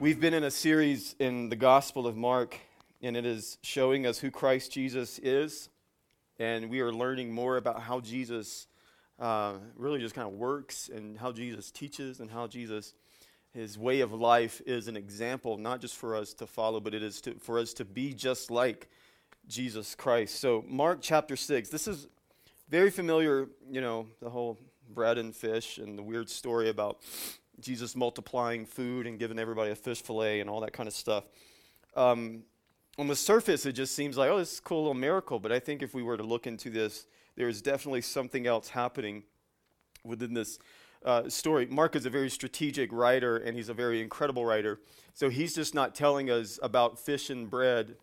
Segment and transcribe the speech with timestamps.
[0.00, 2.56] We've been in a series in the Gospel of Mark,
[3.02, 5.70] and it is showing us who Christ Jesus is.
[6.38, 8.68] And we are learning more about how Jesus
[9.18, 12.94] uh, really just kind of works and how Jesus teaches and how Jesus,
[13.52, 17.02] his way of life, is an example, not just for us to follow, but it
[17.02, 18.86] is to, for us to be just like
[19.48, 20.38] Jesus Christ.
[20.38, 22.06] So, Mark chapter 6, this is
[22.68, 24.58] very familiar, you know, the whole
[24.94, 27.00] bread and fish and the weird story about
[27.60, 31.24] Jesus multiplying food and giving everybody a fish fillet and all that kind of stuff.
[31.96, 32.42] Um,
[32.98, 35.38] on the surface, it just seems like, oh, this is a cool little miracle.
[35.38, 38.70] But I think if we were to look into this, there is definitely something else
[38.70, 39.22] happening
[40.04, 40.58] within this
[41.04, 41.66] uh, story.
[41.66, 44.80] Mark is a very strategic writer, and he's a very incredible writer.
[45.14, 47.96] So he's just not telling us about fish and bread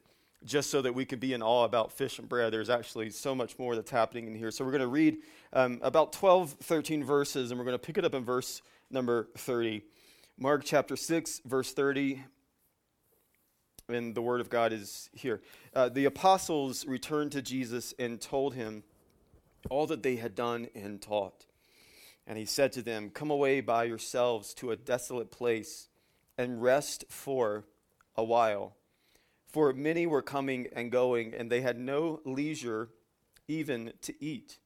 [0.45, 2.53] just so that we could be in awe about fish and bread.
[2.53, 4.51] There's actually so much more that's happening in here.
[4.51, 5.17] So we're going to read
[5.53, 9.29] um, about 12, 13 verses, and we're going to pick it up in verse number
[9.37, 9.83] 30.
[10.37, 12.23] Mark chapter 6, verse 30.
[13.87, 15.41] And the word of God is here.
[15.73, 18.83] Uh, the apostles returned to Jesus and told him
[19.69, 21.45] all that they had done and taught.
[22.27, 25.87] And he said to them, Come away by yourselves to a desolate place
[26.37, 27.65] and rest for
[28.15, 28.75] a while.
[29.47, 32.89] For many were coming and going, and they had no leisure
[33.47, 34.57] even to eat.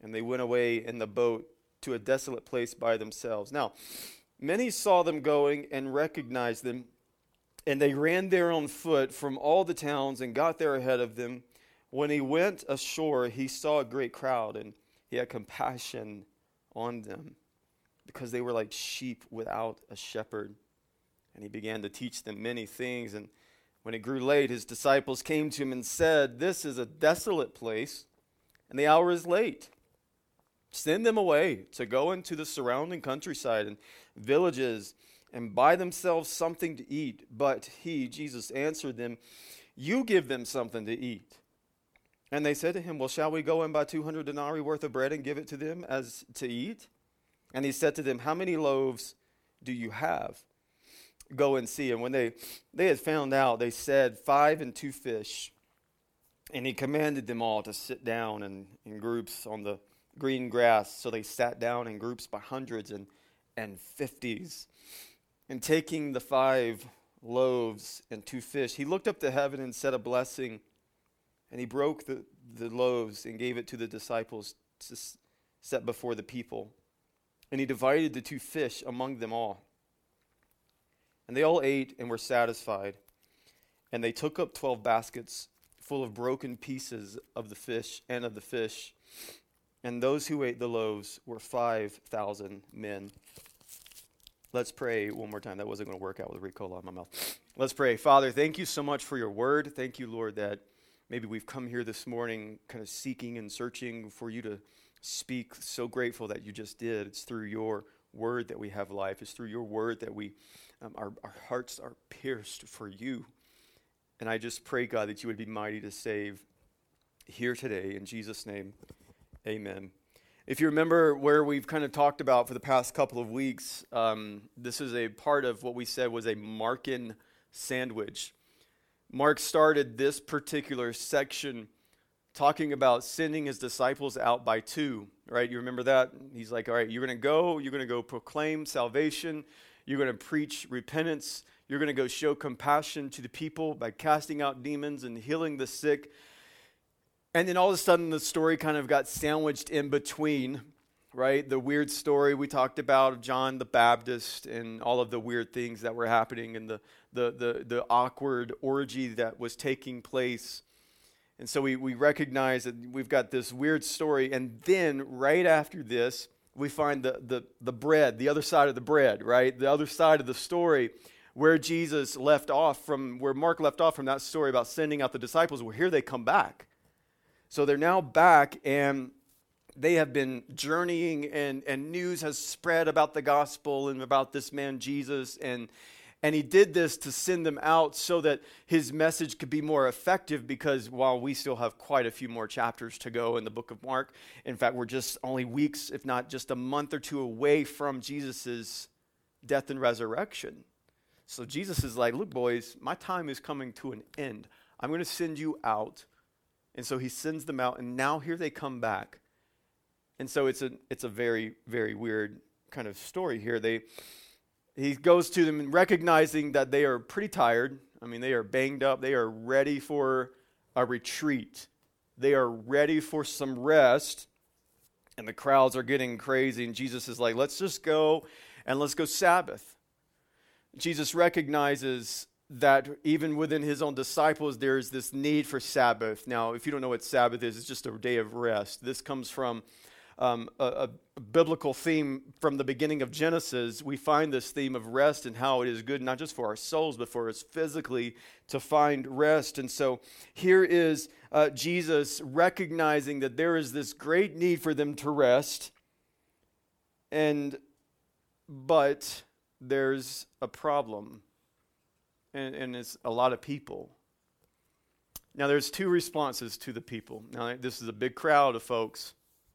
[0.00, 1.46] And they went away in the boat
[1.82, 3.52] to a desolate place by themselves.
[3.52, 3.72] Now,
[4.40, 6.84] many saw them going and recognized them,
[7.66, 11.16] and they ran there on foot from all the towns and got there ahead of
[11.16, 11.42] them.
[11.90, 14.72] When he went ashore, he saw a great crowd, and
[15.10, 16.24] he had compassion
[16.74, 17.36] on them
[18.06, 20.54] because they were like sheep without a shepherd.
[21.34, 23.14] And he began to teach them many things.
[23.14, 23.28] And
[23.82, 27.54] when it grew late, his disciples came to him and said, This is a desolate
[27.54, 28.06] place,
[28.70, 29.68] and the hour is late.
[30.72, 33.76] Send them away to go into the surrounding countryside and
[34.16, 34.94] villages
[35.32, 37.26] and buy themselves something to eat.
[37.30, 39.18] But he, Jesus, answered them,
[39.76, 41.38] You give them something to eat.
[42.30, 44.92] And they said to him, Well, shall we go and buy 200 denarii worth of
[44.92, 46.88] bread and give it to them as to eat?
[47.52, 49.14] And he said to them, How many loaves
[49.62, 50.38] do you have?
[51.36, 51.92] Go and see.
[51.92, 52.32] And when they,
[52.72, 55.52] they had found out, they said, Five and two fish.
[56.54, 59.78] And he commanded them all to sit down in, in groups on the
[60.18, 60.98] green grass.
[60.98, 63.06] So they sat down in groups by hundreds and,
[63.56, 64.66] and fifties.
[65.48, 66.84] And taking the five
[67.22, 70.60] loaves and two fish, he looked up to heaven and said a blessing.
[71.50, 72.24] And he broke the,
[72.54, 74.54] the loaves and gave it to the disciples
[74.88, 74.96] to
[75.60, 76.70] set before the people.
[77.50, 79.66] And he divided the two fish among them all.
[81.28, 82.96] And they all ate and were satisfied.
[83.92, 85.48] And they took up twelve baskets
[85.80, 88.94] full of broken pieces of the fish and of the fish.
[89.84, 93.10] And those who ate the loaves were 5,000 men.
[94.52, 95.58] Let's pray one more time.
[95.58, 97.38] That wasn't going to work out with Ricola in my mouth.
[97.56, 97.96] Let's pray.
[97.96, 99.72] Father, thank you so much for your word.
[99.74, 100.60] Thank you, Lord, that
[101.10, 104.58] maybe we've come here this morning kind of seeking and searching for you to
[105.00, 105.54] speak.
[105.56, 107.06] So grateful that you just did.
[107.08, 110.32] It's through your word that we have life, it's through your word that we,
[110.82, 113.24] um, our, our hearts are pierced for you.
[114.20, 116.40] And I just pray, God, that you would be mighty to save
[117.26, 117.96] here today.
[117.96, 118.74] In Jesus' name.
[119.44, 119.90] Amen.
[120.46, 123.84] If you remember where we've kind of talked about for the past couple of weeks,
[123.90, 127.16] um, this is a part of what we said was a Markan
[127.50, 128.34] sandwich.
[129.10, 131.66] Mark started this particular section
[132.34, 135.50] talking about sending his disciples out by two, right?
[135.50, 136.12] You remember that?
[136.32, 139.44] He's like, all right, you're going to go, you're going to go proclaim salvation,
[139.86, 143.90] you're going to preach repentance, you're going to go show compassion to the people by
[143.90, 146.12] casting out demons and healing the sick
[147.34, 150.60] and then all of a sudden, the story kind of got sandwiched in between,
[151.14, 151.48] right?
[151.48, 155.50] The weird story we talked about of John the Baptist and all of the weird
[155.50, 156.80] things that were happening and the,
[157.14, 160.62] the, the, the awkward orgy that was taking place.
[161.38, 164.30] And so we, we recognize that we've got this weird story.
[164.30, 168.74] And then, right after this, we find the, the, the bread, the other side of
[168.74, 169.58] the bread, right?
[169.58, 170.90] The other side of the story
[171.32, 175.12] where Jesus left off from, where Mark left off from that story about sending out
[175.12, 175.62] the disciples.
[175.62, 176.66] Well, here they come back
[177.52, 179.10] so they're now back and
[179.76, 184.54] they have been journeying and, and news has spread about the gospel and about this
[184.54, 185.68] man Jesus and
[186.22, 189.86] and he did this to send them out so that his message could be more
[189.86, 193.50] effective because while we still have quite a few more chapters to go in the
[193.50, 194.14] book of Mark,
[194.46, 198.00] in fact, we're just only weeks, if not just a month or two away from
[198.00, 198.88] Jesus'
[199.44, 200.64] death and resurrection.
[201.26, 204.46] So Jesus is like, Look, boys, my time is coming to an end.
[204.78, 206.04] I'm going to send you out
[206.74, 209.20] and so he sends them out, and now here they come back.
[210.18, 212.40] And so it's a, it's a very, very weird
[212.70, 213.58] kind of story here.
[213.58, 213.82] They,
[214.76, 217.80] he goes to them recognizing that they are pretty tired.
[218.00, 219.00] I mean, they are banged up.
[219.00, 220.30] They are ready for
[220.76, 221.66] a retreat.
[222.16, 224.28] They are ready for some rest.
[225.18, 226.64] And the crowds are getting crazy.
[226.64, 228.24] And Jesus is like, let's just go
[228.64, 229.76] and let's go Sabbath.
[230.76, 236.26] Jesus recognizes that even within his own disciples, there is this need for Sabbath.
[236.26, 238.84] Now, if you don't know what Sabbath is, it's just a day of rest.
[238.84, 239.62] This comes from
[240.18, 243.82] um, a, a, biblical theme from the beginning of Genesis.
[243.82, 246.56] We find this theme of rest and how it is good, not just for our
[246.56, 248.16] souls, but for us physically
[248.48, 249.58] to find rest.
[249.58, 250.00] And so
[250.34, 255.70] here is uh, Jesus recognizing that there is this great need for them to rest.
[257.10, 257.58] And,
[258.48, 259.22] but
[259.60, 261.22] there's a problem
[262.34, 263.90] and, and it's a lot of people.
[265.34, 267.24] Now, there's two responses to the people.
[267.32, 269.14] Now, this is a big crowd of folks,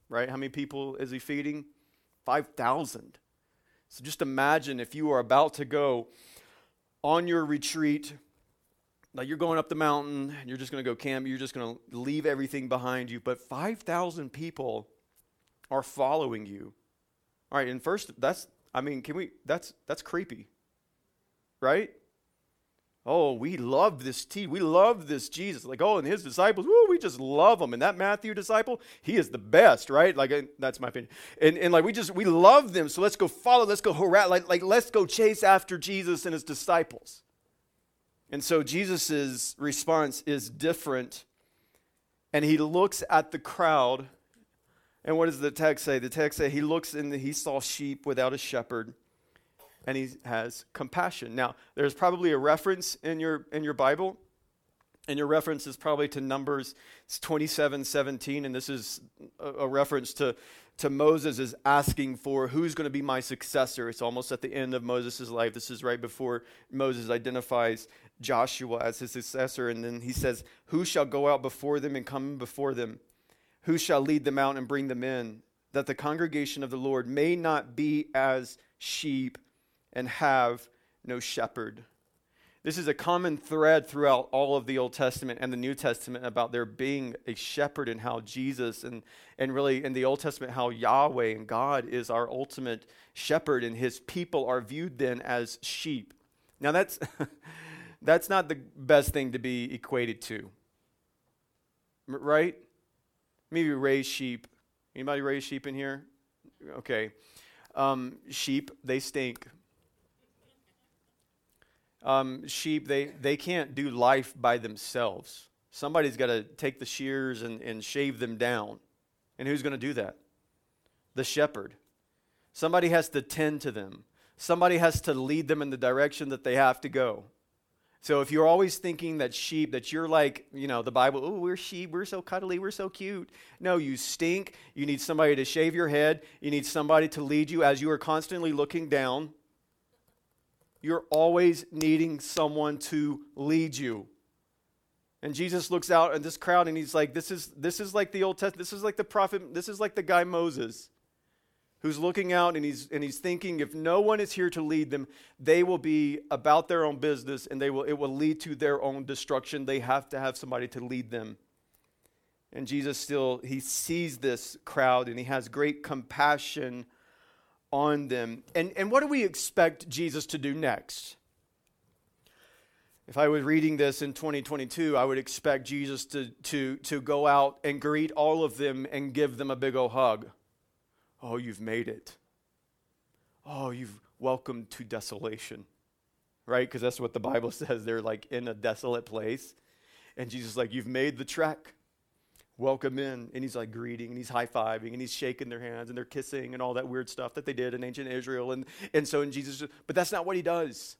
[0.10, 0.30] right?
[0.30, 1.66] How many people is he feeding?
[2.26, 3.20] 5,000.
[3.90, 6.08] So just imagine if you are about to go
[7.04, 8.14] on your retreat,
[9.14, 11.54] like you're going up the mountain, and you're just going to go camp, you're just
[11.54, 14.88] going to leave everything behind you, but 5,000 people
[15.72, 16.74] are following you.
[17.52, 20.48] All right, and first, that's, I mean, can we, that's, that's creepy,
[21.62, 21.92] right?
[23.10, 24.48] Oh, we love this tea.
[24.48, 25.64] We love this Jesus.
[25.64, 27.72] Like, oh, and his disciples, woo, we just love him.
[27.72, 30.14] And that Matthew disciple, he is the best, right?
[30.14, 31.10] Like, that's my opinion.
[31.42, 32.90] And, and like, we just, we love them.
[32.90, 36.34] So let's go follow, let's go harass, like, like, let's go chase after Jesus and
[36.34, 37.24] his disciples.
[38.30, 41.24] And so Jesus' response is different.
[42.34, 44.10] And he looks at the crowd.
[45.06, 46.00] And what does the text say?
[46.00, 48.96] The text say he looks and he saw sheep without a shepherd
[49.88, 51.34] and he has compassion.
[51.34, 54.18] Now, there's probably a reference in your in your Bible,
[55.08, 56.76] and your reference is probably to Numbers
[57.22, 59.02] 27, 17, and this is
[59.40, 60.36] a, a reference to
[60.78, 63.90] to Moses is asking for who's going to be my successor.
[63.90, 65.56] It's almost at the end of Moses' life.
[65.56, 67.88] This is right before Moses identifies
[68.22, 69.70] Joshua as his successor.
[69.70, 73.00] And then he says, Who shall go out before them and come before them?
[73.62, 75.42] Who shall lead them out and bring them in?
[75.74, 79.40] That the congregation of the Lord may not be as sheep
[79.94, 80.68] and have
[81.06, 81.84] no shepherd.
[82.68, 86.26] This is a common thread throughout all of the Old Testament and the New Testament
[86.26, 89.04] about there being a shepherd and how Jesus and,
[89.38, 93.78] and really in the Old Testament how Yahweh and God is our ultimate shepherd and
[93.78, 96.14] his people are viewed then as sheep.
[96.60, 97.00] Now that's
[98.02, 100.50] that's not the best thing to be equated to.
[102.06, 102.58] Right?
[103.50, 104.46] Maybe raise sheep.
[104.94, 106.04] Anybody raise sheep in here?
[106.80, 107.12] Okay.
[107.76, 109.48] Um, sheep, they stink
[112.04, 115.48] um, sheep, they, they can't do life by themselves.
[115.72, 118.80] Somebody's got to take the shears and, and shave them down.
[119.38, 120.18] And who's going to do that?
[121.16, 121.74] The shepherd.
[122.54, 124.04] Somebody has to tend to them.
[124.38, 127.26] Somebody has to lead them in the direction that they have to go.
[128.02, 131.40] So if you're always thinking that sheep, that you're like, you know, the Bible, oh,
[131.40, 133.30] we're sheep, we're so cuddly, we're so cute.
[133.60, 134.54] No, you stink.
[134.76, 136.22] You need somebody to shave your head.
[136.40, 139.32] You need somebody to lead you as you are constantly looking down
[140.82, 144.08] you're always needing someone to lead you.
[145.24, 148.12] And Jesus looks out at this crowd and he's like, this is, this is like
[148.12, 150.90] the Old Testament, this is like the prophet, this is like the guy Moses
[151.82, 154.90] who's looking out and he's, and he's thinking if no one is here to lead
[154.90, 155.08] them,
[155.40, 158.82] they will be about their own business and they will, it will lead to their
[158.82, 159.66] own destruction.
[159.66, 161.38] They have to have somebody to lead them.
[162.54, 166.86] And Jesus still, he sees this crowd and he has great compassion
[167.72, 168.44] on them.
[168.56, 171.18] And, and what do we expect Jesus to do next?
[173.08, 177.26] If I was reading this in 2022, I would expect Jesus to, to, to go
[177.26, 180.30] out and greet all of them and give them a big old hug.
[181.22, 182.18] Oh, you've made it.
[183.46, 185.66] Oh, you've welcomed to desolation.
[186.46, 186.68] Right?
[186.68, 187.86] Because that's what the Bible says.
[187.86, 189.56] They're like in a desolate place.
[190.18, 191.76] And Jesus like, You've made the trek
[192.58, 193.30] welcome in.
[193.34, 196.06] And he's like greeting and he's high fiving and he's shaking their hands and they're
[196.06, 198.52] kissing and all that weird stuff that they did in ancient Israel.
[198.52, 200.98] And, and so in Jesus, but that's not what he does.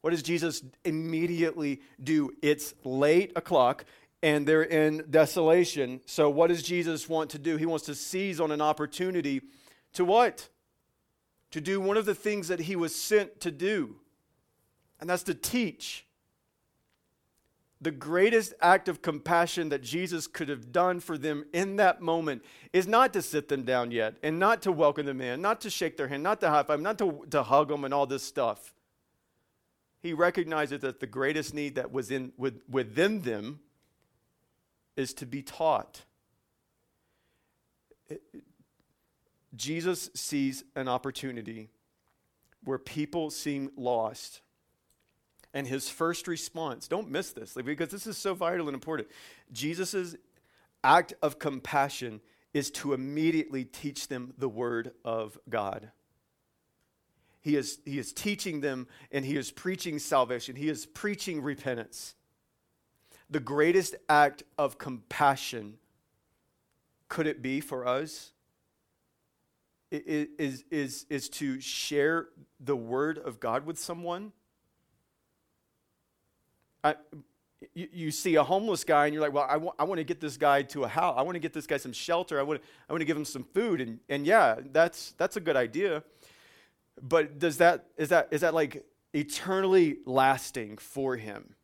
[0.00, 2.32] What does Jesus immediately do?
[2.42, 3.84] It's late o'clock
[4.22, 6.00] and they're in desolation.
[6.06, 7.56] So what does Jesus want to do?
[7.56, 9.42] He wants to seize on an opportunity
[9.94, 10.48] to what?
[11.52, 13.96] To do one of the things that he was sent to do.
[15.00, 16.06] And that's to teach
[17.82, 22.44] the greatest act of compassion that Jesus could have done for them in that moment
[22.72, 25.70] is not to sit them down yet and not to welcome them in, not to
[25.70, 28.22] shake their hand, not to high five, not to, to hug them and all this
[28.22, 28.72] stuff.
[30.00, 33.60] He recognizes that the greatest need that was in, with, within them
[34.96, 36.02] is to be taught.
[39.56, 41.70] Jesus sees an opportunity
[42.64, 44.40] where people seem lost.
[45.54, 49.08] And his first response, don't miss this, because this is so vital and important.
[49.52, 50.16] Jesus'
[50.82, 52.20] act of compassion
[52.54, 55.90] is to immediately teach them the word of God.
[57.40, 60.54] He is, he is teaching them and he is preaching salvation.
[60.54, 62.14] He is preaching repentance.
[63.28, 65.78] The greatest act of compassion
[67.08, 68.32] could it be for us
[69.90, 72.28] is, is, is to share
[72.60, 74.32] the word of God with someone.
[76.84, 76.94] I,
[77.74, 80.04] you, you see a homeless guy and you're like, well, I, wa- I want to
[80.04, 81.14] get this guy to a house.
[81.16, 82.38] I want to get this guy some shelter.
[82.38, 83.80] I want to, I want to give him some food.
[83.80, 86.02] And, and yeah, that's, that's a good idea.
[87.00, 91.54] But does that, is that, is that like eternally lasting for him?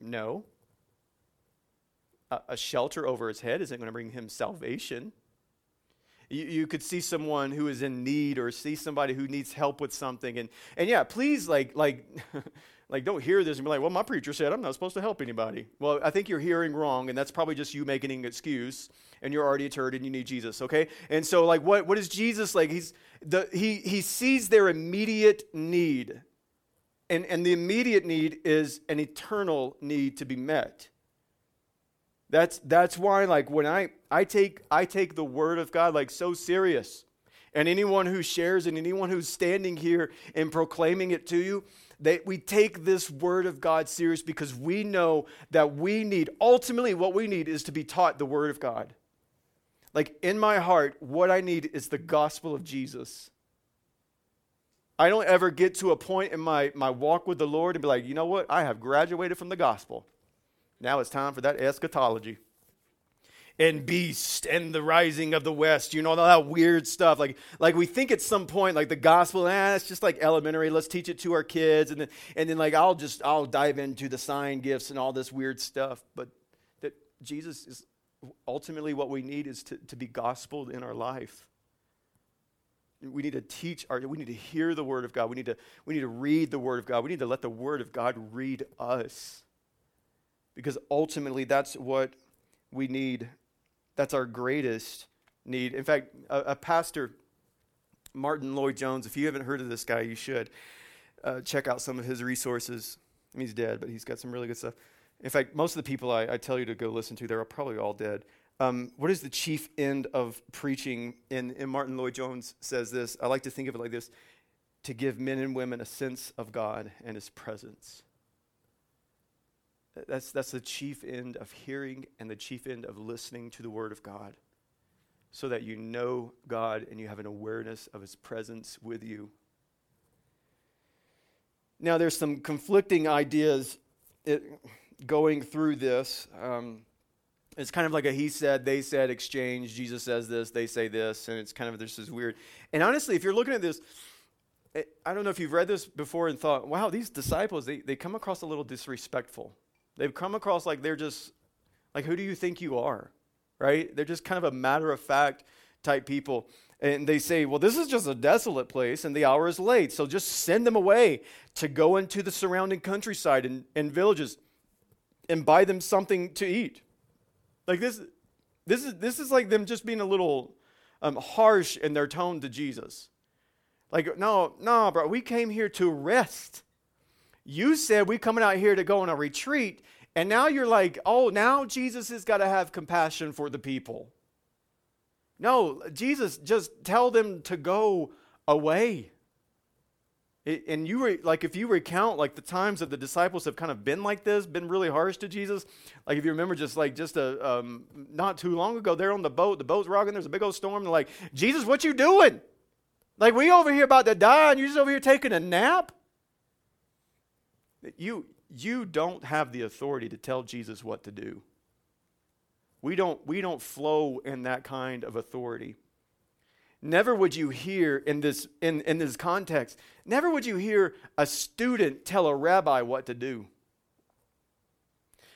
[0.00, 0.44] No.
[2.30, 5.12] A, a shelter over his head isn't going to bring him salvation.
[6.32, 9.82] You, you could see someone who is in need or see somebody who needs help
[9.82, 10.38] with something.
[10.38, 10.48] And,
[10.78, 12.06] and yeah, please, like, like,
[12.88, 15.02] like don't hear this and be like, well, my preacher said I'm not supposed to
[15.02, 15.66] help anybody.
[15.78, 18.88] Well, I think you're hearing wrong, and that's probably just you making an excuse,
[19.20, 20.88] and you're already a turd and you need Jesus, okay?
[21.10, 22.70] And so, like, what, what is Jesus like?
[22.70, 26.22] He's the he he sees their immediate need.
[27.10, 30.88] And, and the immediate need is an eternal need to be met.
[32.32, 36.10] That's that's why, like, when I, I take I take the word of God like
[36.10, 37.04] so serious.
[37.54, 41.64] And anyone who shares and anyone who's standing here and proclaiming it to you,
[42.00, 46.94] that we take this word of God serious because we know that we need, ultimately,
[46.94, 48.94] what we need is to be taught the word of God.
[49.92, 53.28] Like in my heart, what I need is the gospel of Jesus.
[54.98, 57.82] I don't ever get to a point in my, my walk with the Lord and
[57.82, 58.46] be like, you know what?
[58.48, 60.06] I have graduated from the gospel.
[60.82, 62.38] Now it's time for that eschatology.
[63.58, 65.94] And beast and the rising of the west.
[65.94, 67.20] You know all that weird stuff.
[67.20, 70.70] Like like we think at some point like the gospel ah, it's just like elementary.
[70.70, 71.92] Let's teach it to our kids.
[71.92, 75.12] And then and then like i'll just i'll dive into the sign gifts and all
[75.12, 76.02] this weird stuff.
[76.16, 76.30] But
[76.80, 77.86] that jesus is
[78.48, 81.46] ultimately what we need is to, to be gospeled in our life.
[83.02, 85.28] We need to teach our we need to hear the word of god.
[85.28, 87.04] We need to we need to read the word of god.
[87.04, 89.44] We need to let the word of god read us
[90.54, 92.12] because ultimately that's what
[92.70, 93.28] we need
[93.96, 95.06] that's our greatest
[95.44, 95.74] need.
[95.74, 97.12] In fact, a, a pastor,
[98.14, 100.50] Martyn Lloyd-Jones, if you haven't heard of this guy, you should
[101.24, 102.98] uh, check out some of his resources.
[103.34, 104.74] I mean, he's dead, but he's got some really good stuff.
[105.20, 107.44] In fact, most of the people I, I tell you to go listen to, they're
[107.44, 108.24] probably all dead.
[108.60, 111.14] Um, what is the chief end of preaching?
[111.30, 113.16] And, and Martyn Lloyd-Jones says this.
[113.22, 114.10] I like to think of it like this
[114.84, 118.02] to give men and women a sense of God and his presence.
[120.08, 123.70] That's, that's the chief end of hearing and the chief end of listening to the
[123.70, 124.36] Word of God
[125.30, 129.30] so that you know God and you have an awareness of His presence with you.
[131.80, 133.78] Now, there's some conflicting ideas
[134.24, 134.42] it,
[135.04, 136.28] going through this.
[136.40, 136.82] Um,
[137.56, 139.74] it's kind of like a he said, they said exchange.
[139.74, 142.36] Jesus says this, they say this, and it's kind of this is weird.
[142.72, 143.80] And honestly, if you're looking at this,
[145.04, 147.96] I don't know if you've read this before and thought, wow, these disciples, they, they
[147.96, 149.54] come across a little disrespectful.
[149.96, 151.32] They've come across like they're just,
[151.94, 153.10] like, who do you think you are?
[153.58, 153.94] Right?
[153.94, 155.44] They're just kind of a matter of fact
[155.82, 156.48] type people.
[156.80, 159.92] And they say, well, this is just a desolate place and the hour is late.
[159.92, 161.22] So just send them away
[161.54, 164.38] to go into the surrounding countryside and, and villages
[165.28, 166.82] and buy them something to eat.
[167.68, 168.00] Like this,
[168.66, 170.54] this is, this is like them just being a little
[171.00, 173.08] um, harsh in their tone to Jesus.
[173.92, 176.62] Like, no, no, bro, we came here to rest.
[177.44, 179.82] You said we coming out here to go on a retreat,
[180.14, 184.10] and now you're like, oh, now Jesus has got to have compassion for the people.
[185.38, 188.12] No, Jesus, just tell them to go
[188.46, 189.10] away.
[190.44, 193.70] It, and you like if you recount like the times that the disciples have kind
[193.70, 195.64] of been like this, been really harsh to Jesus.
[196.06, 199.22] Like if you remember, just like just a um, not too long ago, they're on
[199.22, 199.58] the boat.
[199.58, 200.14] The boat's rocking.
[200.14, 200.82] There's a big old storm.
[200.82, 202.40] They're like, Jesus, what you doing?
[203.18, 205.92] Like we over here about to die, and you're just over here taking a nap.
[207.96, 211.42] You, you don't have the authority to tell Jesus what to do.
[212.80, 215.76] We don't, we don't flow in that kind of authority.
[216.80, 221.26] Never would you hear in this, in, in this context, never would you hear a
[221.26, 223.46] student tell a rabbi what to do.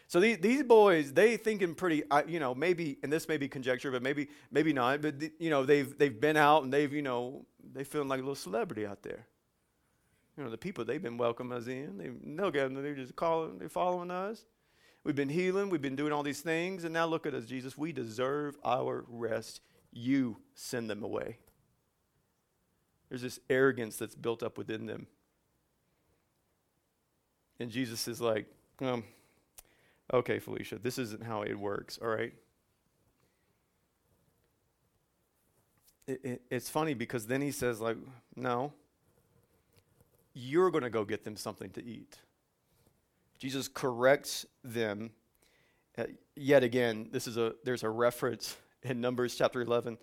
[0.09, 3.91] So these, these boys, they thinking pretty, you know, maybe, and this may be conjecture,
[3.91, 7.45] but maybe, maybe not, but, you know, they've, they've been out and they've, you know,
[7.73, 9.27] they feeling like a little celebrity out there.
[10.37, 11.97] You know, the people they've been welcoming us in.
[11.99, 14.45] They know they're just calling, they're following us.
[15.03, 17.79] We've been healing, we've been doing all these things, and now look at us, Jesus.
[17.79, 19.61] We deserve our rest.
[19.93, 21.39] You send them away.
[23.09, 25.07] There's this arrogance that's built up within them.
[27.59, 28.47] And Jesus is like,
[28.83, 29.05] um,
[30.13, 32.35] okay, Felicia, this isn't how it works, all right?
[36.07, 37.97] It, it, it's funny because then he says, like,
[38.35, 38.73] no,
[40.39, 42.19] you're going to go get them something to eat.
[43.39, 45.11] Jesus corrects them.
[45.97, 46.05] Uh,
[46.37, 49.97] yet again, this is a there's a reference in Numbers chapter 11.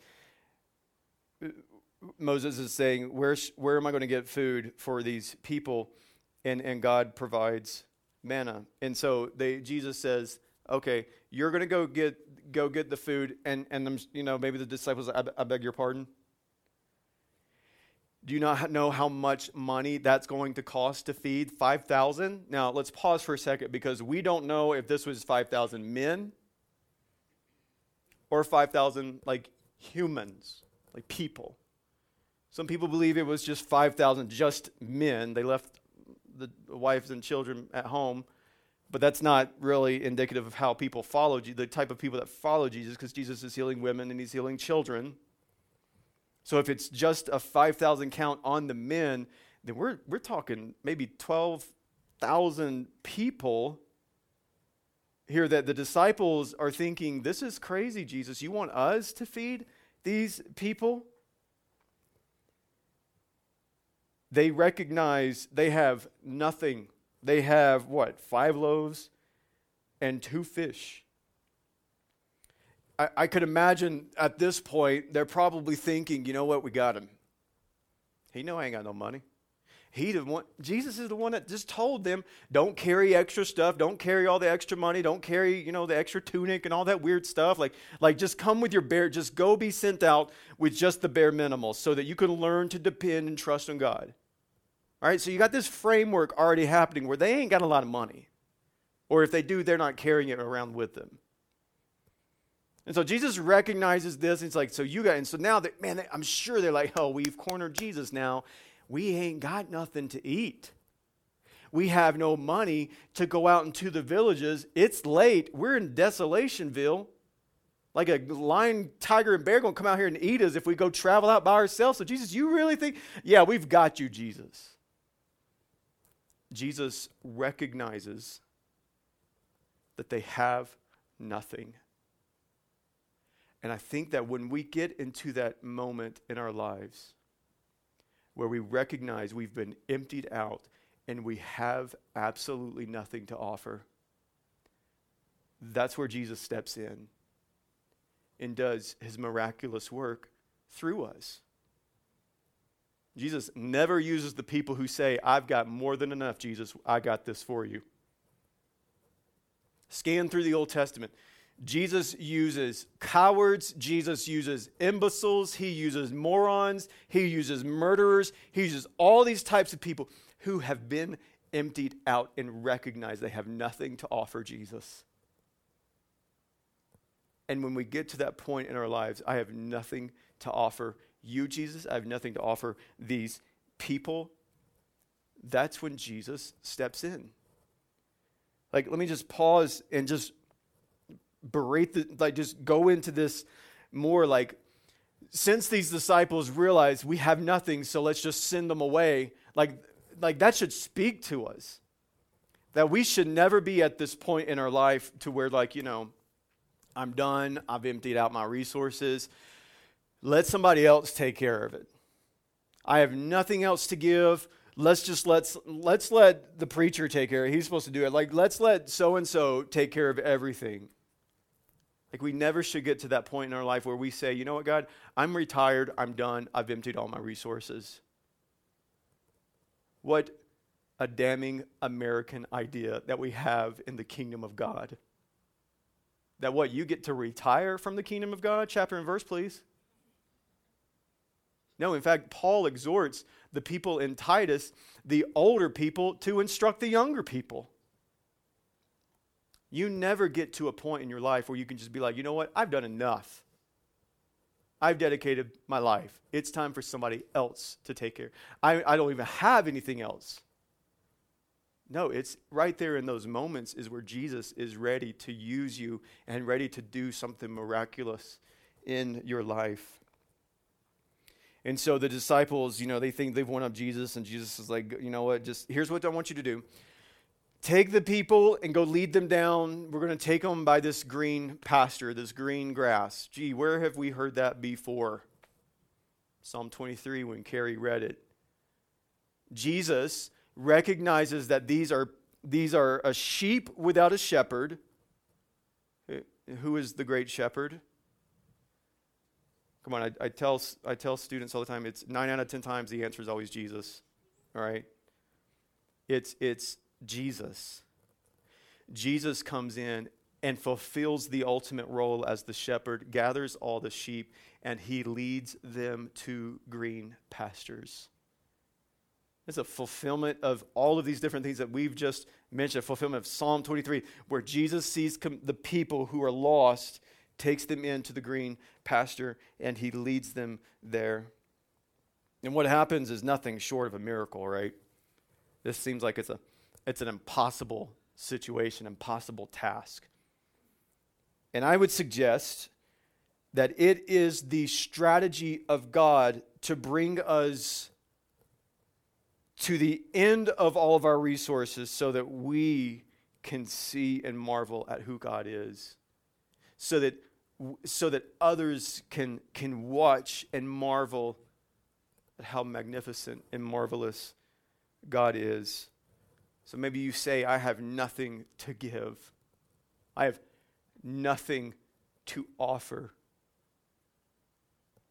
[2.18, 5.92] Moses is saying, where, where am I going to get food for these people?
[6.44, 7.84] And, and God provides
[8.24, 8.64] manna.
[8.82, 13.36] And so they, Jesus says, okay, you're going to go get, go get the food.
[13.46, 16.08] And, and you know, maybe the disciples, I, I beg your pardon.
[18.26, 22.46] Do you not know how much money that's going to cost to feed 5,000?
[22.50, 26.32] Now, let's pause for a second because we don't know if this was 5,000 men
[28.30, 30.62] or 5,000 like humans,
[30.94, 31.58] like people.
[32.50, 35.34] Some people believe it was just 5,000 just men.
[35.34, 35.80] They left
[36.38, 38.24] the wives and children at home.
[38.90, 42.70] But that's not really indicative of how people follow the type of people that follow
[42.70, 45.16] Jesus, because Jesus is healing women and he's healing children.
[46.44, 49.28] So if it's just a 5,000 count on the men,
[49.64, 53.80] then we're, we're talking maybe 12,000 people
[55.28, 58.42] here that the disciples are thinking, This is crazy, Jesus.
[58.42, 59.66] You want us to feed
[60.04, 61.06] these people?
[64.32, 66.88] They recognize they have nothing.
[67.22, 68.20] They have what?
[68.20, 69.10] Five loaves
[70.02, 71.03] and two fish.
[72.98, 76.96] I, I could imagine at this point, they're probably thinking, you know what, we got
[76.96, 77.10] him.
[78.32, 79.22] He know I ain't got no money.
[79.92, 83.78] He the one, Jesus is the one that just told them, don't carry extra stuff,
[83.78, 86.86] don't carry all the extra money, don't carry, you know, the extra tunic and all
[86.86, 87.60] that weird stuff.
[87.60, 91.10] Like, like just come with your bare, just go be sent out with just the
[91.10, 94.16] bare minimal so that you can learn to depend and trust on God.
[95.00, 97.84] All right, so you got this framework already happening where they ain't got a lot
[97.84, 98.30] of money.
[99.10, 101.20] Or if they do, they're not carrying it around with them.
[102.86, 104.42] And so Jesus recognizes this.
[104.42, 106.94] And it's like, so you got, and so now that, man, I'm sure they're like,
[106.98, 108.44] oh, we've cornered Jesus now
[108.94, 110.72] we ain't got nothing to eat.
[111.72, 114.68] We have no money to go out into the villages.
[114.76, 115.50] It's late.
[115.54, 117.08] We're in Desolationville.
[117.96, 120.76] Like a lion, tiger, and bear gonna come out here and eat us if we
[120.76, 121.98] go travel out by ourselves.
[121.98, 122.98] So, Jesus, you really think?
[123.24, 124.70] Yeah, we've got you, Jesus.
[126.52, 128.42] Jesus recognizes
[129.98, 130.76] that they have
[131.20, 131.74] nothing.
[133.64, 137.14] And I think that when we get into that moment in our lives,
[138.34, 140.68] where we recognize we've been emptied out
[141.08, 143.86] and we have absolutely nothing to offer.
[145.62, 147.08] That's where Jesus steps in
[148.40, 150.30] and does his miraculous work
[150.72, 151.42] through us.
[153.16, 157.26] Jesus never uses the people who say, I've got more than enough, Jesus, I got
[157.26, 157.84] this for you.
[159.90, 161.14] Scan through the Old Testament.
[161.64, 169.24] Jesus uses cowards, Jesus uses imbeciles, he uses morons, he uses murderers, he uses all
[169.24, 171.18] these types of people who have been
[171.54, 175.04] emptied out and recognize they have nothing to offer Jesus.
[177.48, 180.98] And when we get to that point in our lives, I have nothing to offer
[181.22, 183.42] you, Jesus, I have nothing to offer these
[183.78, 184.32] people.
[185.42, 187.30] That's when Jesus steps in.
[188.74, 190.34] Like, let me just pause and just
[191.52, 193.46] berate the, like just go into this
[193.92, 194.56] more like
[195.32, 199.84] since these disciples realize we have nothing so let's just send them away like
[200.22, 201.80] like that should speak to us.
[202.74, 205.84] That we should never be at this point in our life to where like you
[205.84, 206.10] know
[206.96, 209.30] i'm done i've emptied out my resources
[210.22, 211.88] let somebody else take care of it.
[212.86, 217.46] I have nothing else to give let's just let's let's let the preacher take care
[217.46, 220.10] of it he's supposed to do it like let's let so and so take care
[220.10, 220.88] of everything
[222.14, 224.46] like, we never should get to that point in our life where we say, you
[224.46, 224.86] know what, God,
[225.18, 228.02] I'm retired, I'm done, I've emptied all my resources.
[230.04, 230.30] What
[231.00, 234.96] a damning American idea that we have in the kingdom of God.
[236.40, 238.70] That what, you get to retire from the kingdom of God?
[238.70, 239.64] Chapter and verse, please.
[241.80, 244.72] No, in fact, Paul exhorts the people in Titus,
[245.04, 247.72] the older people, to instruct the younger people.
[249.74, 252.16] You never get to a point in your life where you can just be like,
[252.16, 252.52] you know what?
[252.56, 253.42] I've done enough.
[254.80, 256.22] I've dedicated my life.
[256.32, 258.30] It's time for somebody else to take care.
[258.62, 260.42] I, I don't even have anything else.
[261.90, 266.02] No, it's right there in those moments is where Jesus is ready to use you
[266.28, 268.38] and ready to do something miraculous
[268.86, 270.00] in your life.
[271.66, 274.70] And so the disciples, you know, they think they've won up Jesus, and Jesus is
[274.70, 276.64] like, you know what, just here's what I want you to do.
[277.64, 279.90] Take the people and go lead them down.
[279.90, 283.30] We're going to take them by this green pasture, this green grass.
[283.32, 285.24] Gee, where have we heard that before?
[286.42, 288.22] Psalm 23, when Carrie read it.
[289.54, 292.10] Jesus recognizes that these are,
[292.44, 294.78] these are a sheep without a shepherd.
[296.10, 296.20] Eh,
[296.62, 297.80] who is the great shepherd?
[299.86, 302.50] Come on, I, I, tell, I tell students all the time, it's nine out of
[302.50, 304.02] ten times the answer is always Jesus.
[304.54, 304.84] All right?
[306.10, 307.82] It's, it's Jesus.
[308.92, 310.10] Jesus comes in
[310.42, 315.56] and fulfills the ultimate role as the shepherd, gathers all the sheep, and he leads
[315.64, 318.10] them to green pastures.
[319.48, 323.20] It's a fulfillment of all of these different things that we've just mentioned, a fulfillment
[323.20, 327.02] of Psalm 23, where Jesus sees com- the people who are lost
[327.38, 331.28] takes them into the green pasture, and he leads them there.
[332.44, 334.74] And what happens is nothing short of a miracle, right?
[335.64, 336.40] This seems like it's, a,
[336.86, 340.08] it's an impossible situation, impossible task.
[341.54, 342.70] And I would suggest
[343.54, 347.92] that it is the strategy of God to bring us
[349.60, 353.04] to the end of all of our resources so that we
[353.44, 355.96] can see and marvel at who God is
[356.84, 357.16] so that
[357.86, 361.38] so that others can can watch and marvel
[362.38, 364.34] at how magnificent and marvelous
[365.08, 365.88] God is.
[366.66, 369.32] So maybe you say I have nothing to give.
[370.16, 370.40] I have
[371.04, 371.74] nothing
[372.28, 373.14] to offer.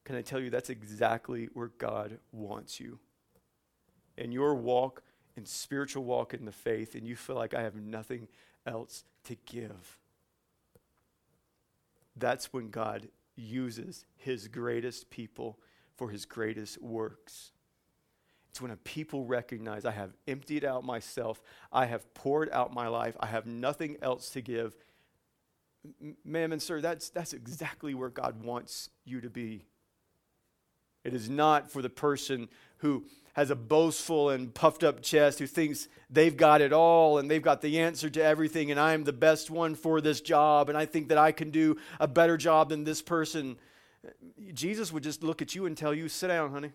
[0.04, 2.98] Can I tell you that's exactly where God wants you?
[4.16, 5.02] In your walk
[5.36, 8.28] in spiritual walk in the faith and you feel like I have nothing
[8.66, 9.98] else to give
[12.16, 15.58] that's when God uses his greatest people
[15.96, 17.52] for his greatest works.
[18.52, 21.40] It's when a people recognize I have emptied out myself,
[21.72, 24.76] I have poured out my life, I have nothing else to give.
[26.22, 29.64] Ma'am and sir, that's, that's exactly where God wants you to be.
[31.02, 35.46] It is not for the person who has a boastful and puffed up chest who
[35.46, 39.14] thinks they've got it all and they've got the answer to everything and I'm the
[39.14, 42.68] best one for this job and I think that I can do a better job
[42.68, 43.56] than this person.
[44.52, 46.72] Jesus would just look at you and tell you, sit down, honey.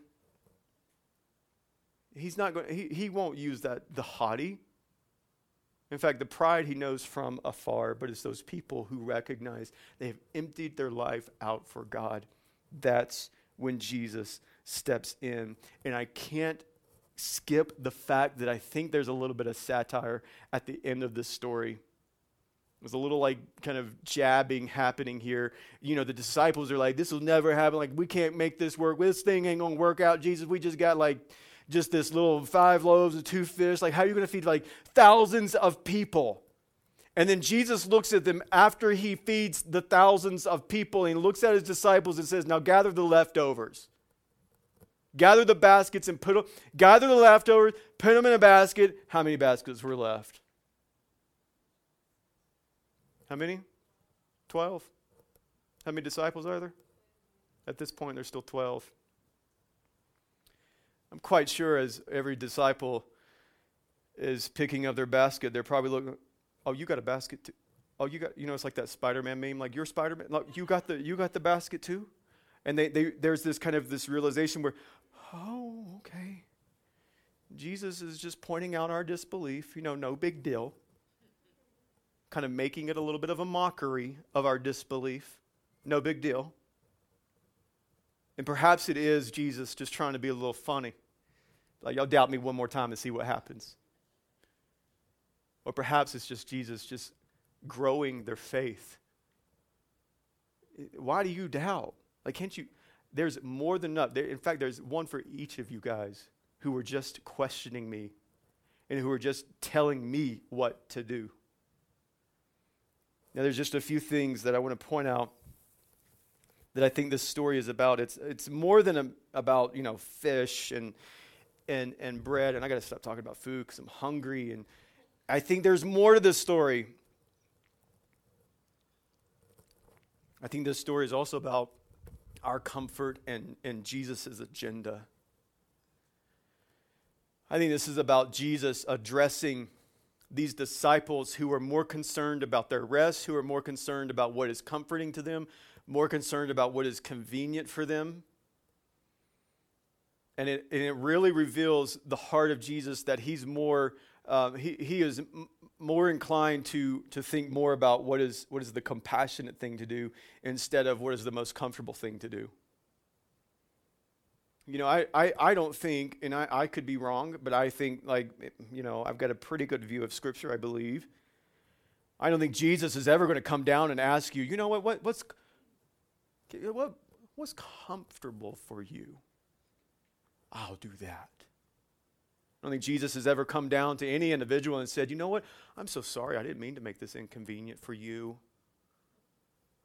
[2.18, 4.58] He's not going he, he won't use that the haughty.
[5.90, 10.08] In fact, the pride he knows from afar, but it's those people who recognize they
[10.08, 12.26] have emptied their life out for God.
[12.82, 15.56] That's when Jesus steps in.
[15.86, 16.62] And I can't
[17.16, 21.04] skip the fact that I think there's a little bit of satire at the end
[21.04, 21.80] of this story.
[22.82, 25.54] There's a little like kind of jabbing happening here.
[25.82, 27.80] You know, the disciples are like, this will never happen.
[27.80, 29.00] Like, we can't make this work.
[29.00, 30.22] This thing ain't going to work out.
[30.22, 31.18] Jesus, we just got like
[31.70, 33.82] just this little five loaves and two fish.
[33.82, 36.44] Like, how are you going to feed like thousands of people?
[37.16, 41.22] And then Jesus looks at them after he feeds the thousands of people and he
[41.22, 43.90] looks at his disciples and says, Now gather the leftovers.
[45.16, 49.00] Gather the baskets and put them, gather the leftovers, put them in a basket.
[49.08, 50.40] How many baskets were left?
[53.28, 53.60] How many?
[54.48, 54.84] Twelve.
[55.86, 56.74] How many disciples are there?
[57.66, 58.90] At this point, there's still 12.
[61.12, 63.06] I'm quite sure as every disciple
[64.18, 66.18] is picking up their basket, they're probably looking,
[66.66, 67.54] oh, you got a basket too.
[68.00, 70.28] Oh, you got, you know, it's like that Spider-Man meme, like you're Spider-Man.
[70.30, 72.08] Like, you got the, you got the basket too.
[72.66, 74.74] And they, they, there's this kind of this realization where,
[75.34, 76.44] oh, okay.
[77.56, 80.74] Jesus is just pointing out our disbelief, you know, no big deal.
[82.30, 85.40] Kind of making it a little bit of a mockery of our disbelief.
[85.86, 86.54] No big deal.
[88.38, 90.94] And perhaps it is Jesus just trying to be a little funny.
[91.82, 93.76] Like, y'all doubt me one more time and see what happens.
[95.66, 97.14] Or perhaps it's just Jesus just
[97.68, 98.98] growing their faith.
[100.96, 101.96] Why do you doubt?
[102.26, 102.68] Like, can't you?
[103.14, 104.14] There's more than enough.
[104.14, 108.12] There, in fact, there's one for each of you guys who were just questioning me
[108.90, 111.32] and who are just telling me what to do.
[113.34, 115.32] Now, there's just a few things that I want to point out
[116.78, 118.00] that I think this story is about.
[118.00, 120.94] It's, it's more than a, about, you know, fish and,
[121.68, 122.54] and, and bread.
[122.54, 124.52] And I got to stop talking about food because I'm hungry.
[124.52, 124.64] And
[125.28, 126.90] I think there's more to this story.
[130.44, 131.72] I think this story is also about
[132.44, 135.08] our comfort and, and Jesus' agenda.
[137.50, 139.70] I think this is about Jesus addressing
[140.30, 144.52] these disciples who are more concerned about their rest, who are more concerned about what
[144.52, 145.48] is comforting to them,
[145.88, 148.24] more concerned about what is convenient for them.
[150.38, 153.94] And it, and it really reveals the heart of Jesus that he's more,
[154.28, 155.22] uh, he, he is
[155.80, 159.86] more inclined to, to think more about what is, what is the compassionate thing to
[159.86, 160.12] do
[160.44, 162.50] instead of what is the most comfortable thing to do.
[164.68, 167.70] You know, I, I, I don't think, and I, I could be wrong, but I
[167.70, 168.30] think, like,
[168.70, 171.08] you know, I've got a pretty good view of Scripture, I believe.
[172.20, 174.68] I don't think Jesus is ever going to come down and ask you, you know
[174.68, 175.24] what, what what's,
[176.54, 176.94] Uh, what,
[177.36, 179.18] what's comfortable for you?
[180.52, 181.30] I'll do that.
[181.40, 185.28] I don't think Jesus has ever come down to any individual and said, you know
[185.28, 185.44] what,
[185.78, 188.38] I'm so sorry, I didn't mean to make this inconvenient for you.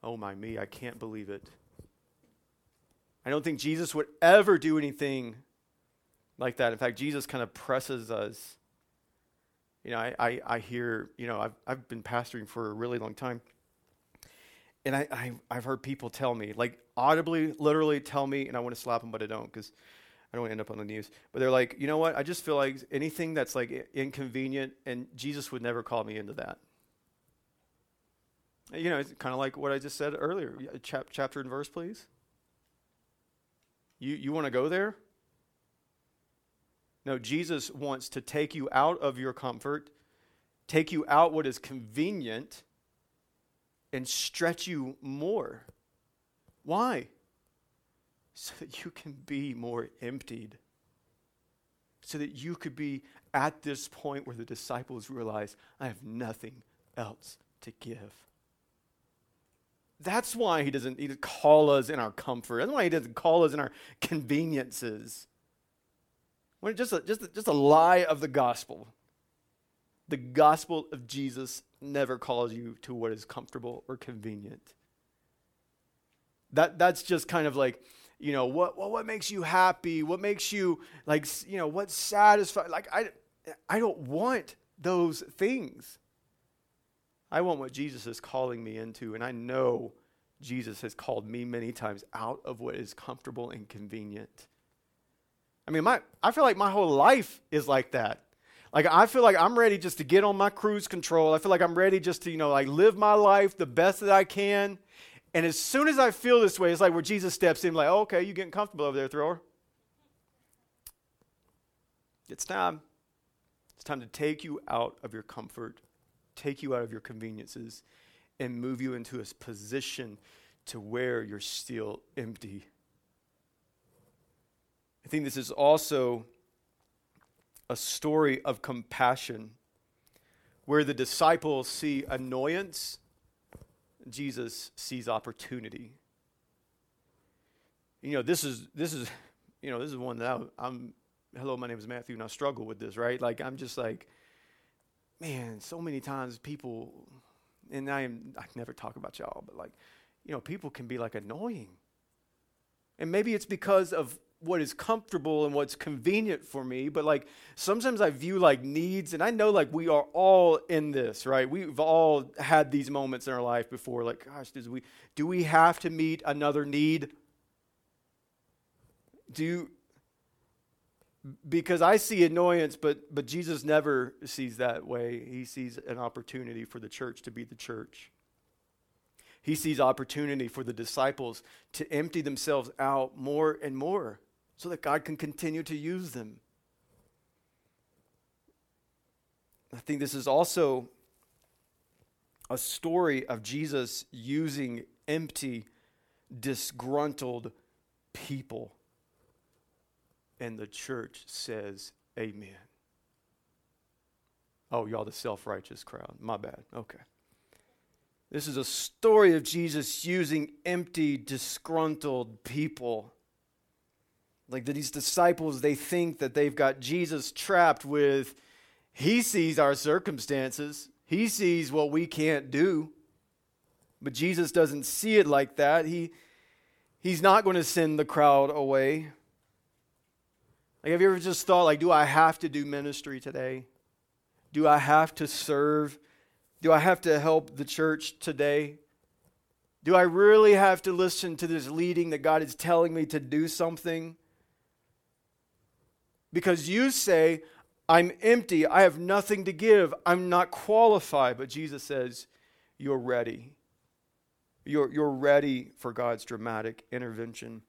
[0.03, 1.45] Oh my me, I can't believe it.
[3.25, 5.37] I don't think Jesus would ever do anything
[6.39, 6.73] like that.
[6.73, 8.57] In fact, Jesus kind of presses us.
[9.85, 12.99] You know, I, I, I hear, you know, I've, I've been pastoring for a really
[12.99, 13.41] long time.
[14.85, 18.61] And I, I, I've heard people tell me, like audibly, literally tell me, and I
[18.61, 19.73] want to slap them, but I don't because
[20.33, 21.11] I don't want to end up on the news.
[21.33, 22.17] But they're like, you know what?
[22.17, 26.33] I just feel like anything that's like inconvenient, and Jesus would never call me into
[26.35, 26.59] that.
[28.75, 30.57] You know, it's kind of like what I just said earlier.
[30.83, 32.07] Chap- chapter and verse, please.
[33.99, 34.97] You, you want to go there?
[37.05, 39.91] No, Jesus wants to take you out of your comfort,
[40.67, 42.63] take you out what is convenient,
[43.93, 45.63] and stretch you more.
[46.65, 47.09] Why?
[48.35, 50.59] So that you can be more emptied.
[52.01, 53.03] So that you could be
[53.35, 56.63] at this point where the disciples realize, I have nothing
[56.97, 58.13] else to give.
[60.01, 62.59] That's why he doesn't, he doesn't call us in our comfort.
[62.59, 65.29] That's why he doesn't call us in our conveniences.
[66.61, 68.89] When just a, just a, just a lie of the gospel.
[70.09, 74.75] The gospel of Jesus never calls you to what is comfortable or convenient.
[76.53, 77.83] That that's just kind of like,
[78.19, 80.03] you know, what what, what makes you happy?
[80.03, 82.71] What makes you like, you know, what satisfies?
[82.71, 83.11] Like I
[83.69, 85.99] I don't want those things.
[87.31, 89.93] I want what Jesus is calling me into, and I know
[90.43, 94.49] Jesus has called me many times out of what is comfortable and convenient.
[95.67, 98.25] I mean, my, I feel like my whole life is like that.
[98.73, 101.35] Like I feel like I'm ready just to get on my cruise control.
[101.35, 104.01] I feel like I'm ready just to, you know, like live my life the best
[104.01, 104.79] that I can.
[105.35, 107.89] And as soon as I feel this way, it's like where Jesus steps in, like,
[107.89, 109.41] oh, okay, you're getting comfortable over there, thrower.
[112.29, 112.81] It's time.
[113.75, 115.81] It's time to take you out of your comfort
[116.35, 117.83] take you out of your conveniences
[118.41, 120.19] and move you into a position
[120.67, 122.65] to where you're still empty.
[125.05, 126.27] I think this is also
[127.73, 129.51] a story of compassion
[130.67, 132.99] where the disciples see annoyance,
[134.09, 135.95] Jesus sees opportunity.
[138.03, 139.11] You know, this is this is
[139.63, 140.93] you know, this is one that I, I'm
[141.37, 143.21] hello, my name is Matthew and I struggle with this, right?
[143.21, 144.07] Like I'm just like
[145.23, 146.93] man, so many times people,
[147.71, 149.71] and I am, I never talk about y'all, but like,
[150.25, 151.69] you know, people can be like annoying.
[152.99, 157.27] And maybe it's because of what is comfortable and what's convenient for me, but like
[157.55, 161.49] sometimes I view like needs, and I know like we are all in this, right?
[161.49, 164.83] We've all had these moments in our life before, like, gosh, does we
[165.15, 167.11] do we have to meet another need?
[169.33, 169.69] Do
[171.49, 175.25] because I see annoyance, but, but Jesus never sees that way.
[175.25, 178.11] He sees an opportunity for the church to be the church.
[179.41, 181.43] He sees opportunity for the disciples
[181.75, 184.21] to empty themselves out more and more
[184.63, 186.37] so that God can continue to use them.
[189.75, 190.89] I think this is also
[192.49, 195.65] a story of Jesus using empty,
[196.39, 197.51] disgruntled
[198.13, 198.77] people
[200.39, 202.51] and the church says, Amen.
[204.71, 206.15] Oh, y'all, the self righteous crowd.
[206.21, 206.63] My bad.
[206.77, 206.99] Okay.
[208.31, 213.13] This is a story of Jesus using empty, disgruntled people.
[214.49, 218.35] Like these disciples, they think that they've got Jesus trapped with,
[218.93, 222.91] he sees our circumstances, he sees what we can't do.
[224.01, 225.87] But Jesus doesn't see it like that.
[225.87, 226.11] He,
[227.01, 229.13] he's not going to send the crowd away.
[230.83, 233.65] Like, have you ever just thought, like, do I have to do ministry today?
[234.53, 235.99] Do I have to serve?
[236.61, 238.79] Do I have to help the church today?
[239.85, 243.21] Do I really have to listen to this leading that God is telling me to
[243.21, 244.17] do something?
[246.33, 247.43] Because you say,
[247.89, 251.37] I'm empty, I have nothing to give, I'm not qualified.
[251.37, 252.27] But Jesus says,
[252.79, 253.53] You're ready.
[254.65, 257.63] You're, you're ready for God's dramatic intervention.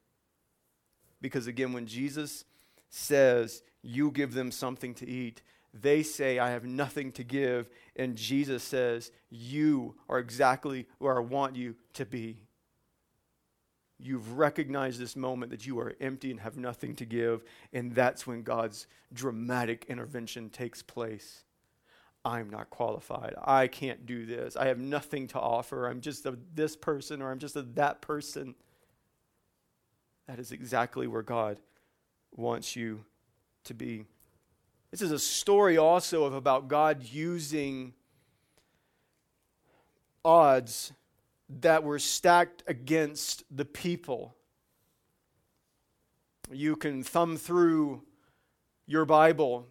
[1.21, 2.45] Because again, when Jesus
[2.89, 5.41] says, You give them something to eat.
[5.73, 7.67] They say, I have nothing to give.
[7.95, 12.37] And Jesus says, You are exactly where I want you to be.
[14.03, 17.43] You've recognized this moment that you are empty and have nothing to give.
[17.71, 21.45] And that's when God's dramatic intervention takes place.
[22.25, 23.33] I'm not qualified.
[23.41, 24.55] I can't do this.
[24.57, 25.87] I have nothing to offer.
[25.87, 28.55] I'm just a this person or I'm just a that person.
[30.27, 31.57] That is exactly where God
[32.35, 33.05] wants you
[33.65, 34.05] to be.
[34.91, 37.93] This is a story also of about God using
[40.23, 40.93] odds
[41.61, 44.35] that were stacked against the people.
[46.51, 48.03] You can thumb through
[48.85, 49.67] your Bible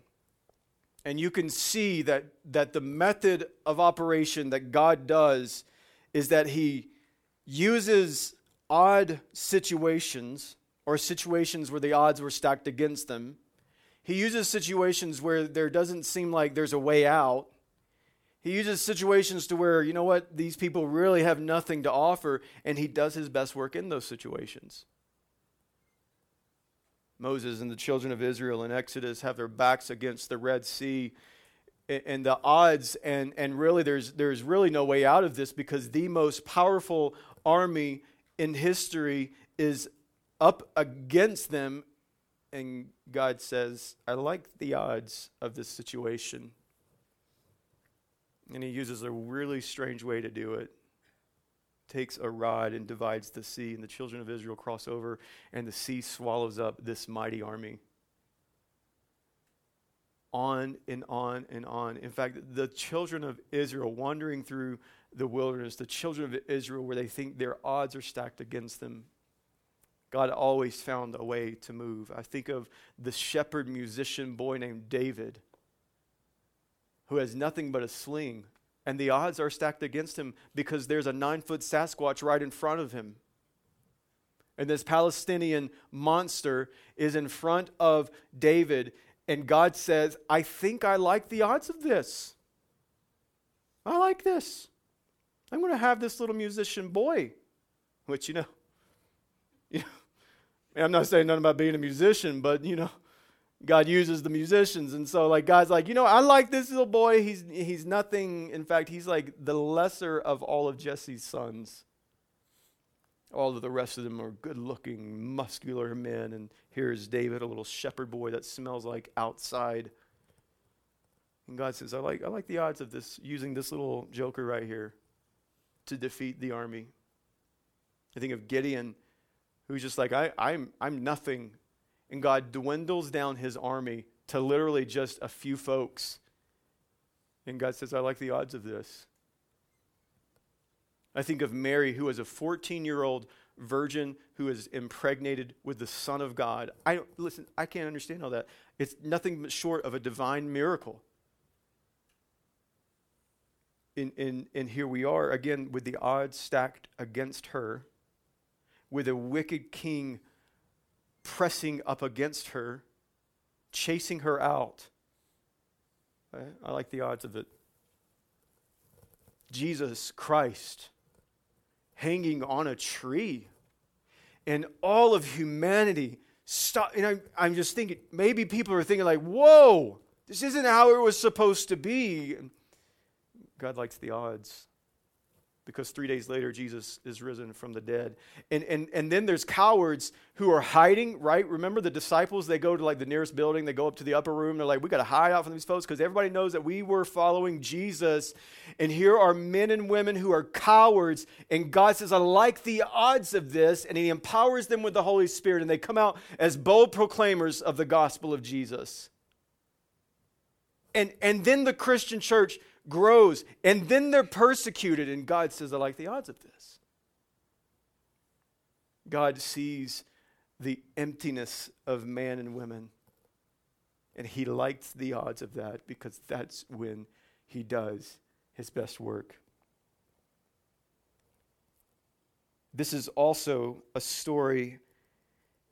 [1.05, 5.65] and you can see that, that the method of operation that God does
[6.15, 6.89] is that He
[7.45, 8.35] uses
[8.71, 13.37] odd situations or situations where the odds were stacked against them.
[14.05, 17.47] He uses situations where there doesn't seem like there's a way out.
[18.43, 22.43] He uses situations to where, you know what, these people really have nothing to offer,
[22.65, 24.85] and he does his best work in those situations.
[27.21, 31.13] Moses and the children of Israel in Exodus have their backs against the Red Sea
[31.89, 35.91] and the odds and and really there's there's really no way out of this because
[35.91, 38.03] the most powerful army
[38.39, 39.89] in history is
[40.41, 41.85] up against them
[42.53, 46.53] and God says I like the odds of this situation
[48.55, 50.71] and he uses a really strange way to do it
[51.93, 55.19] takes a rod and divides the sea, and the children of Israel cross over,
[55.53, 57.79] and the sea swallows up this mighty army.
[60.33, 61.99] On and on and on.
[61.99, 64.79] In fact, the children of Israel wandering through
[65.15, 69.05] the wilderness, the children of Israel, where they think their odds are stacked against them,
[70.11, 72.11] God always found a way to move.
[72.15, 75.41] I think of the shepherd musician boy named David,
[77.13, 78.45] who has nothing but a sling
[78.87, 82.51] and the odds are stacked against him because there's a nine foot Sasquatch right in
[82.51, 83.17] front of him.
[84.57, 88.93] And this Palestinian monster is in front of David,
[89.29, 92.35] and God says, I think I like the odds of this.
[93.85, 94.69] I like this.
[95.51, 97.33] I'm going to have this little musician boy,
[98.07, 98.47] which, you know,
[99.71, 102.91] you know, I'm not saying nothing about being a musician, but, you know,
[103.65, 104.93] God uses the musicians.
[104.95, 107.23] And so like God's like, you know, I like this little boy.
[107.23, 108.51] He's he's nothing.
[108.51, 111.85] In fact, he's like the lesser of all of Jesse's sons.
[113.33, 116.33] All of the rest of them are good looking, muscular men.
[116.33, 119.91] And here's David, a little shepherd boy that smells like outside.
[121.49, 124.45] And God says, I like, I like the odds of this using this little joker
[124.45, 124.95] right here
[125.87, 126.89] to defeat the army.
[128.17, 128.95] I think of Gideon,
[129.67, 131.53] who's just like, I, I'm, I'm nothing
[132.13, 136.21] and God dwindles down his army to literally just a few folks.
[137.47, 139.07] And God says, I like the odds of this.
[141.15, 143.27] I think of Mary, who was a 14 year old
[143.59, 146.71] virgin who is impregnated with the Son of God.
[146.85, 148.47] I don't, listen, I can't understand all that.
[148.79, 151.03] It's nothing short of a divine miracle.
[153.97, 157.87] In, in, and here we are again with the odds stacked against her,
[158.91, 160.21] with a wicked king
[161.23, 162.85] pressing up against her,
[163.73, 164.89] chasing her out.
[166.65, 167.47] I like the odds of it.
[169.51, 170.89] Jesus Christ
[171.95, 173.47] hanging on a tree,
[174.47, 176.93] and all of humanity stop.
[176.97, 181.01] And I'm, I'm just thinking, maybe people are thinking, like, whoa, this isn't how it
[181.01, 182.37] was supposed to be.
[183.59, 184.67] God likes the odds
[185.65, 188.17] because three days later jesus is risen from the dead.
[188.51, 191.47] And, and, and then there's cowards who are hiding right?
[191.49, 194.15] Remember the disciples they go to like the nearest building they go up to the
[194.15, 196.53] upper room they're like we got to hide out from these folks because everybody knows
[196.53, 198.35] that we were following jesus.
[198.79, 202.83] And here are men and women who are cowards and god says i like the
[202.93, 206.19] odds of this and he empowers them with the holy spirit and they come out
[206.39, 209.11] as bold proclaimers of the gospel of jesus.
[210.95, 212.59] And, and then the christian church
[212.89, 215.09] grows, and then they're persecuted.
[215.09, 216.79] And God says, I like the odds of this.
[219.09, 220.05] God sees
[220.61, 222.91] the emptiness of man and women,
[224.15, 227.07] and He likes the odds of that because that's when
[227.47, 228.19] He does
[228.55, 229.41] His best work.
[232.75, 234.79] This is also a story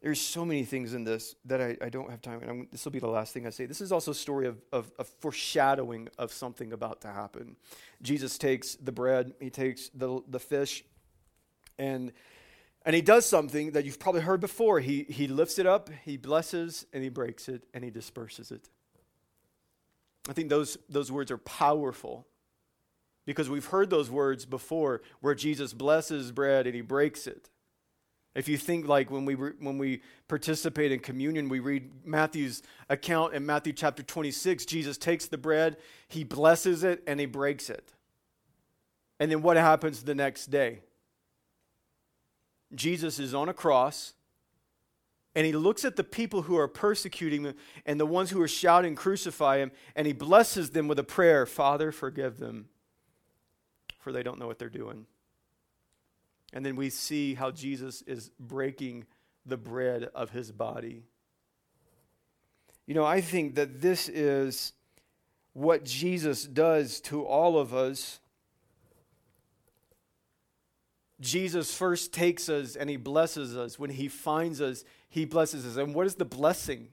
[0.00, 2.42] there's so many things in this that I, I don't have time.
[2.42, 3.66] And this will be the last thing I say.
[3.66, 7.56] This is also a story of, of, of, foreshadowing of something about to happen.
[8.00, 10.84] Jesus takes the bread, he takes the, the fish,
[11.78, 12.12] and
[12.86, 14.80] And he does something that you've probably heard before.
[14.80, 18.70] He, he lifts it up, he blesses, and he breaks it, and he disperses it.
[20.28, 22.26] I think those, those words are powerful
[23.26, 27.50] because we've heard those words before where Jesus blesses bread and he breaks it.
[28.34, 32.62] If you think like when we, re- when we participate in communion, we read Matthew's
[32.88, 34.64] account in Matthew chapter 26.
[34.66, 35.76] Jesus takes the bread,
[36.08, 37.92] he blesses it, and he breaks it.
[39.18, 40.80] And then what happens the next day?
[42.74, 44.14] Jesus is on a cross
[45.34, 47.54] and he looks at the people who are persecuting him
[47.86, 51.46] and the ones who are shouting, Crucify him, and he blesses them with a prayer
[51.46, 52.68] Father, forgive them,
[53.98, 55.06] for they don't know what they're doing.
[56.52, 59.06] And then we see how Jesus is breaking
[59.46, 61.04] the bread of his body.
[62.86, 64.72] You know, I think that this is
[65.52, 68.20] what Jesus does to all of us
[71.20, 73.78] Jesus first takes us and he blesses us.
[73.78, 75.76] When he finds us, he blesses us.
[75.76, 76.88] And what is the blessing?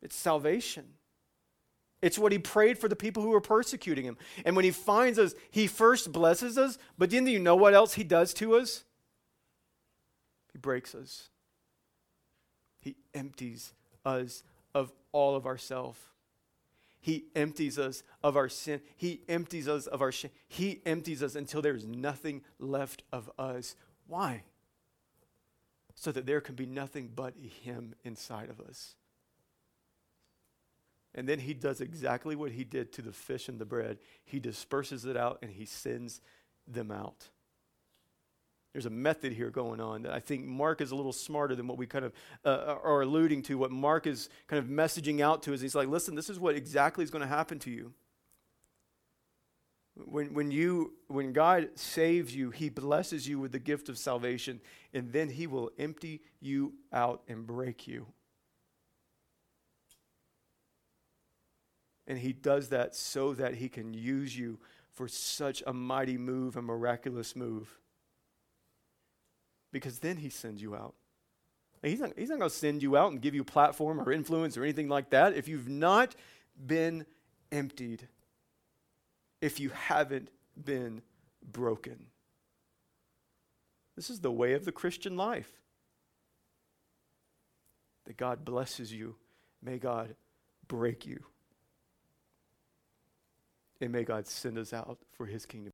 [0.00, 0.84] It's salvation.
[2.02, 4.16] It's what he prayed for the people who were persecuting him.
[4.44, 7.74] And when he finds us, he first blesses us, but then do you know what
[7.74, 8.84] else he does to us?
[10.52, 11.28] He breaks us.
[12.80, 13.74] He empties
[14.04, 14.42] us
[14.74, 16.10] of all of ourself.
[17.00, 18.80] He empties us of our sin.
[18.96, 20.30] He empties us of our shame.
[20.48, 23.74] He empties us until there's nothing left of us.
[24.06, 24.42] Why?
[25.94, 28.96] So that there can be nothing but Him inside of us.
[31.14, 33.98] And then He does exactly what He did to the fish and the bread.
[34.24, 36.20] He disperses it out and He sends
[36.66, 37.28] them out
[38.72, 41.66] there's a method here going on that I think Mark is a little smarter than
[41.66, 42.12] what we kind of
[42.44, 43.58] uh, are alluding to.
[43.58, 46.54] What Mark is kind of messaging out to is he's like, listen, this is what
[46.54, 47.92] exactly is going to happen to you.
[49.96, 54.60] When, when, you, when God saves you, He blesses you with the gift of salvation,
[54.94, 58.06] and then He will empty you out and break you.
[62.10, 64.58] And He does that so that He can use you
[64.92, 67.80] for such a mighty move, a miraculous move
[69.72, 70.94] because then he sends you out.
[71.82, 74.56] he's not, he's not going to send you out and give you platform or influence
[74.56, 76.14] or anything like that if you've not
[76.66, 77.06] been
[77.52, 78.06] emptied,
[79.40, 80.28] if you haven't
[80.62, 81.02] been
[81.52, 82.06] broken.
[83.96, 85.50] This is the way of the Christian life.
[88.06, 89.16] That God blesses you.
[89.62, 90.14] May God
[90.66, 91.24] break you.
[93.80, 95.72] And may God send us out for his kingdom.